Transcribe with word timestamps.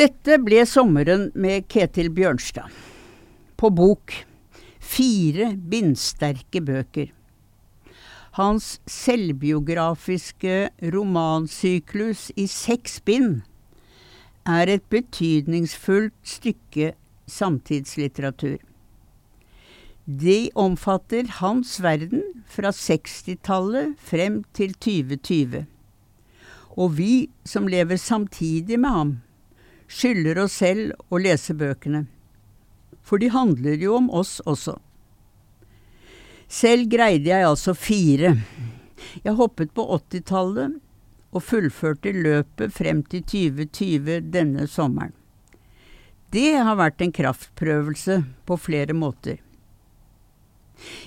Dette 0.00 0.38
ble 0.40 0.62
sommeren 0.64 1.26
med 1.36 1.66
Ketil 1.68 2.06
Bjørnstad. 2.16 2.70
På 3.60 3.68
bok. 3.68 4.14
Fire 4.80 5.50
bindsterke 5.72 6.62
bøker. 6.64 7.10
Hans 8.38 8.78
selvbiografiske 8.88 10.70
romansyklus 10.94 12.30
i 12.40 12.48
seks 12.48 12.96
bind 13.04 13.42
er 14.48 14.72
et 14.72 14.88
betydningsfullt 14.88 16.16
stykke 16.24 16.94
samtidslitteratur. 17.28 18.56
De 20.08 20.42
omfatter 20.56 21.28
hans 21.42 21.76
verden 21.84 22.24
fra 22.48 22.72
60-tallet 22.72 23.98
frem 24.00 24.46
til 24.56 24.78
2020. 24.80 25.66
Og 26.80 26.94
vi 26.96 27.26
som 27.44 27.68
lever 27.68 28.00
samtidig 28.00 28.80
med 28.80 28.96
ham, 28.96 29.18
skylder 29.90 30.44
oss 30.44 30.58
selv 30.62 30.94
å 31.10 31.18
lese 31.20 31.54
bøkene. 31.58 32.04
For 33.02 33.18
de 33.18 33.30
handler 33.34 33.80
jo 33.82 33.96
om 33.98 34.10
oss 34.14 34.38
også. 34.46 34.76
Selv 36.50 36.90
greide 36.90 37.30
jeg 37.30 37.46
altså 37.46 37.74
fire. 37.78 38.34
Jeg 39.24 39.36
hoppet 39.38 39.74
på 39.74 39.86
80-tallet 39.96 40.78
og 41.30 41.44
fullførte 41.46 42.12
løpet 42.14 42.74
frem 42.74 43.04
til 43.06 43.22
2020 43.22 44.30
denne 44.34 44.66
sommeren. 44.70 45.14
Det 46.30 46.54
har 46.62 46.78
vært 46.78 47.02
en 47.02 47.14
kraftprøvelse 47.14 48.20
på 48.46 48.58
flere 48.58 48.94
måter. 48.94 49.40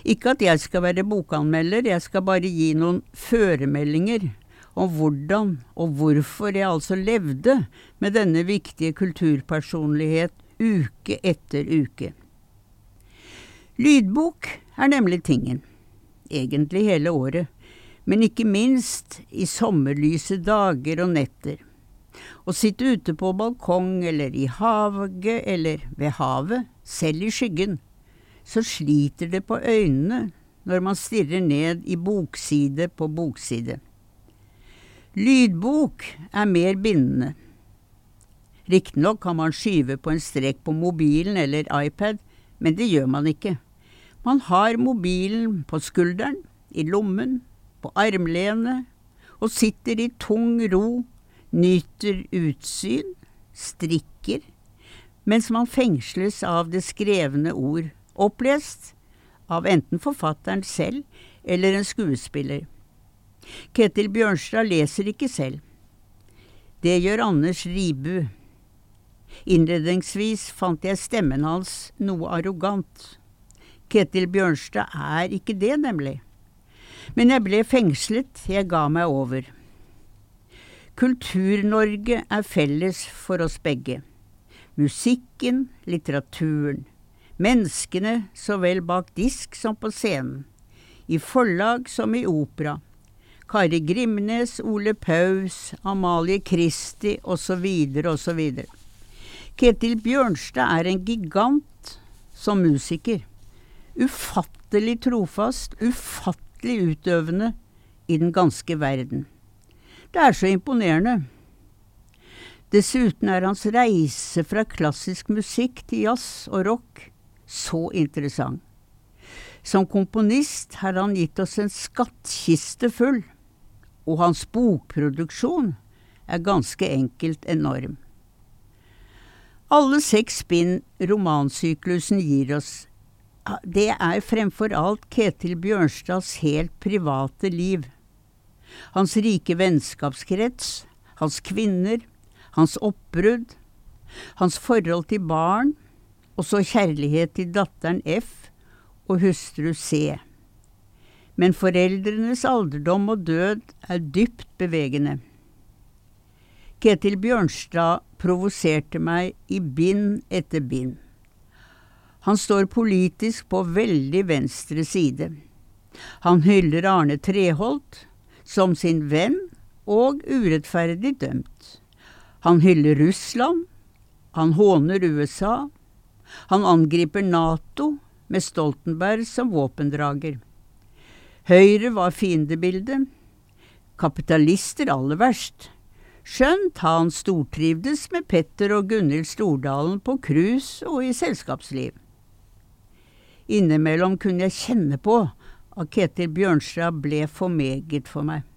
Ikke 0.03 0.33
at 0.35 0.43
jeg 0.43 0.59
skal 0.61 0.83
være 0.85 1.05
bokanmelder, 1.07 1.87
jeg 1.87 2.03
skal 2.03 2.25
bare 2.27 2.49
gi 2.51 2.73
noen 2.77 2.99
føremeldinger 3.15 4.27
om 4.73 4.89
hvordan 4.97 5.57
og 5.77 5.97
hvorfor 5.99 6.53
jeg 6.55 6.69
altså 6.69 6.97
levde 6.97 7.63
med 8.01 8.15
denne 8.17 8.43
viktige 8.47 8.93
kulturpersonlighet 8.97 10.33
uke 10.59 11.19
etter 11.23 11.67
uke. 11.69 12.13
Lydbok 13.77 14.49
er 14.77 14.89
nemlig 14.89 15.23
tingen, 15.25 15.63
egentlig 16.29 16.85
hele 16.89 17.11
året, 17.11 17.47
men 18.05 18.25
ikke 18.25 18.45
minst 18.45 19.21
i 19.31 19.47
sommerlyse 19.49 20.37
dager 20.43 21.03
og 21.05 21.13
netter. 21.15 21.61
Å 22.45 22.53
sitte 22.53 22.93
ute 22.93 23.15
på 23.17 23.31
balkong 23.33 24.03
eller 24.05 24.35
i 24.35 24.45
hage 24.45 25.39
eller 25.49 25.85
ved 25.97 26.17
havet, 26.19 26.67
selv 26.83 27.23
i 27.25 27.31
skyggen, 27.33 27.79
så 28.43 28.61
sliter 28.65 29.31
det 29.31 29.45
på 29.47 29.57
øynene 29.57 30.27
når 30.67 30.83
man 30.83 30.99
stirrer 30.99 31.41
ned 31.43 31.83
i 31.87 31.95
bokside 31.95 32.89
på 32.91 33.07
bokside. 33.07 33.79
Lydbok 35.13 36.01
er 36.33 36.47
mer 36.49 36.73
bindende. 36.81 37.35
Riktignok 38.65 39.19
kan 39.21 39.35
man 39.37 39.53
skyve 39.53 39.99
på 40.01 40.09
en 40.09 40.21
strek 40.23 40.63
på 40.65 40.73
mobilen 40.73 41.37
eller 41.37 41.69
iPad, 41.69 42.17
men 42.57 42.73
det 42.79 42.87
gjør 42.89 43.05
man 43.05 43.27
ikke. 43.29 43.59
Man 44.25 44.39
har 44.39 44.79
mobilen 44.81 45.61
på 45.69 45.77
skulderen, 45.79 46.39
i 46.73 46.81
lommen, 46.81 47.43
på 47.85 47.91
armlenet, 47.93 48.87
og 49.37 49.53
sitter 49.53 50.01
i 50.01 50.09
tung 50.17 50.57
ro, 50.73 51.03
nyter 51.51 52.23
utsyn, 52.33 53.13
strikker, 53.53 54.41
mens 55.29 55.51
man 55.53 55.69
fengsles 55.69 56.41
av 56.41 56.73
det 56.73 56.81
skrevne 56.87 57.53
ord, 57.53 57.93
opplest 58.17 58.95
av 59.45 59.69
enten 59.69 60.01
forfatteren 60.01 60.65
selv 60.65 61.03
eller 61.45 61.77
en 61.77 61.85
skuespiller. 61.85 62.65
Ketil 63.75 64.09
Bjørnstad 64.13 64.69
leser 64.69 65.09
ikke 65.11 65.29
selv. 65.31 65.59
Det 66.83 66.99
gjør 66.99 67.25
Anders 67.29 67.63
Ribu. 67.65 68.25
Innledningsvis 69.49 70.49
fant 70.53 70.83
jeg 70.85 70.99
stemmen 70.99 71.45
hans 71.47 71.91
noe 71.97 72.29
arrogant. 72.37 73.17
Ketil 73.91 74.27
Bjørnstad 74.31 74.93
er 74.93 75.33
ikke 75.33 75.55
det, 75.57 75.75
nemlig. 75.79 76.17
Men 77.15 77.33
jeg 77.33 77.43
ble 77.45 77.63
fengslet, 77.67 78.45
jeg 78.47 78.69
ga 78.71 78.87
meg 78.91 79.11
over. 79.11 79.45
Kultur-Norge 80.99 82.21
er 82.29 82.43
felles 82.45 83.03
for 83.09 83.41
oss 83.43 83.59
begge. 83.63 84.01
Musikken, 84.77 85.67
litteraturen. 85.89 86.85
Menneskene 87.41 88.27
så 88.37 88.59
vel 88.61 88.81
bak 88.85 89.09
disk 89.17 89.57
som 89.57 89.75
på 89.75 89.89
scenen. 89.91 90.43
I 91.09 91.17
forlag 91.19 91.89
som 91.91 92.13
i 92.15 92.23
opera. 92.29 92.77
Kari 93.53 93.79
Grimnes, 93.85 94.59
Ole 94.63 94.95
Paus, 94.95 95.75
Amalie 95.83 96.39
Kristi 96.39 97.19
osv. 97.21 97.65
osv. 98.09 98.39
Ketil 99.53 99.99
Bjørnstad 100.01 100.71
er 100.79 100.87
en 100.89 101.03
gigant 101.05 101.91
som 102.33 102.63
musiker. 102.65 103.19
Ufattelig 103.93 104.95
trofast, 105.05 105.75
ufattelig 105.77 106.95
utøvende 106.95 107.51
i 108.09 108.17
den 108.17 108.31
ganske 108.33 108.79
verden. 108.81 109.27
Det 110.09 110.23
er 110.23 110.33
så 110.33 110.49
imponerende. 110.49 111.19
Dessuten 112.73 113.29
er 113.29 113.45
hans 113.45 113.67
reise 113.69 114.41
fra 114.49 114.63
klassisk 114.65 115.29
musikk 115.29 115.83
til 115.85 116.07
jazz 116.07 116.49
og 116.49 116.65
rock 116.71 117.03
så 117.45 117.83
interessant. 117.93 118.65
Som 119.61 119.85
komponist 119.85 120.81
har 120.81 120.97
han 120.97 121.13
gitt 121.13 121.37
oss 121.39 121.59
en 121.61 121.69
skattkiste 121.71 122.89
full, 122.89 123.21
og 124.05 124.19
hans 124.19 124.43
bokproduksjon 124.45 125.73
er 126.27 126.43
ganske 126.43 126.87
enkelt 126.87 127.45
enorm. 127.49 127.97
Alle 129.73 129.99
seks 130.03 130.43
bind 130.45 130.83
romansyklusen 131.01 132.19
gir 132.21 132.53
oss, 132.57 132.85
det 133.65 133.89
er 133.95 134.23
fremfor 134.23 134.75
alt 134.77 135.07
Ketil 135.11 135.55
Bjørnstads 135.59 136.37
helt 136.43 136.71
private 136.83 137.49
liv. 137.51 137.87
Hans 138.95 139.15
rike 139.17 139.57
vennskapskrets, 139.59 140.85
hans 141.19 141.39
kvinner, 141.43 141.99
hans 142.55 142.77
oppbrudd, 142.81 143.55
hans 144.39 144.59
forhold 144.61 145.09
til 145.09 145.25
barn, 145.27 145.73
og 146.37 146.47
så 146.47 146.63
kjærlighet 146.65 147.35
til 147.37 147.51
datteren 147.53 148.01
F 148.05 148.49
og 149.09 149.21
hustru 149.21 149.73
C. 149.77 150.15
Men 151.35 151.55
foreldrenes 151.57 152.43
alderdom 152.45 153.07
og 153.09 153.23
død 153.27 153.61
er 153.89 154.03
dypt 154.15 154.47
bevegende. 154.61 155.17
Ketil 156.83 157.15
Bjørnstad 157.23 158.03
provoserte 158.21 158.99
meg 158.99 159.33
i 159.47 159.61
bind 159.63 160.21
etter 160.29 160.61
bind. 160.61 160.97
Han 162.27 162.37
står 162.39 162.69
politisk 162.71 163.49
på 163.51 163.63
veldig 163.75 164.23
venstre 164.29 164.85
side. 164.87 165.31
Han 166.23 166.43
hyller 166.45 166.85
Arne 166.87 167.17
Treholt 167.19 168.05
som 168.47 168.75
sin 168.75 169.05
venn 169.11 169.37
og 169.87 170.23
urettferdig 170.27 171.17
dømt. 171.23 171.79
Han 172.43 172.61
hyller 172.63 172.95
Russland, 172.99 173.65
han 174.35 174.55
håner 174.59 175.03
USA, 175.03 175.69
han 176.51 176.65
angriper 176.65 177.23
Nato 177.23 177.93
med 178.27 178.43
Stoltenberg 178.43 179.27
som 179.27 179.51
våpendrager. 179.53 180.39
Høyre 181.43 181.89
var 181.91 182.13
fiendebildet, 182.15 183.09
kapitalister 183.99 184.87
aller 184.87 185.17
verst, 185.19 185.65
skjønt 186.23 186.79
han 186.79 187.11
stortrivdes 187.11 188.05
med 188.13 188.29
Petter 188.31 188.71
og 188.77 188.87
Gunhild 188.93 189.27
Stordalen 189.27 189.99
på 189.99 190.15
cruise 190.23 190.87
og 190.87 191.03
i 191.03 191.11
selskapsliv. 191.11 191.91
Innimellom 193.51 194.15
kunne 194.23 194.47
jeg 194.47 194.55
kjenne 194.55 195.01
på 195.03 195.17
at 195.75 195.91
Ketil 195.91 196.31
Bjørnstad 196.31 197.03
ble 197.03 197.25
for 197.27 197.51
meget 197.51 198.07
for 198.07 198.23
meg. 198.23 198.47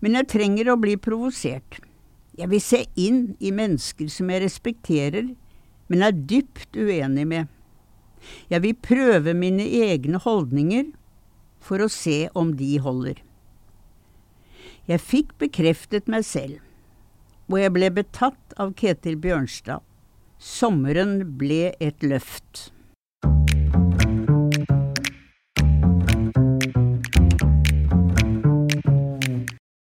Men 0.00 0.16
jeg 0.16 0.32
trenger 0.32 0.72
å 0.72 0.80
bli 0.80 0.96
provosert. 0.96 1.82
Jeg 2.40 2.56
vil 2.56 2.64
se 2.64 2.86
inn 2.96 3.34
i 3.36 3.52
mennesker 3.52 4.08
som 4.08 4.32
jeg 4.32 4.46
respekterer, 4.48 5.34
men 5.92 6.08
er 6.08 6.16
dypt 6.16 6.72
uenig 6.72 7.28
med. 7.28 7.50
Jeg 8.48 8.64
vil 8.64 8.78
prøve 8.80 9.36
mine 9.36 9.68
egne 9.84 10.24
holdninger 10.24 10.94
for 11.66 11.82
å 11.82 11.90
se 11.90 12.26
om 12.38 12.54
de 12.60 12.76
holder. 12.82 13.18
Jeg 14.86 15.02
fikk 15.02 15.34
bekreftet 15.42 16.06
meg 16.10 16.22
selv, 16.26 16.60
og 17.50 17.58
jeg 17.58 17.74
ble 17.74 17.90
betatt 17.94 18.56
av 18.62 18.72
Ketil 18.78 19.18
Bjørnstad. 19.22 19.82
Sommeren 20.38 21.18
ble 21.40 21.72
et 21.82 22.04
løft. 22.06 22.68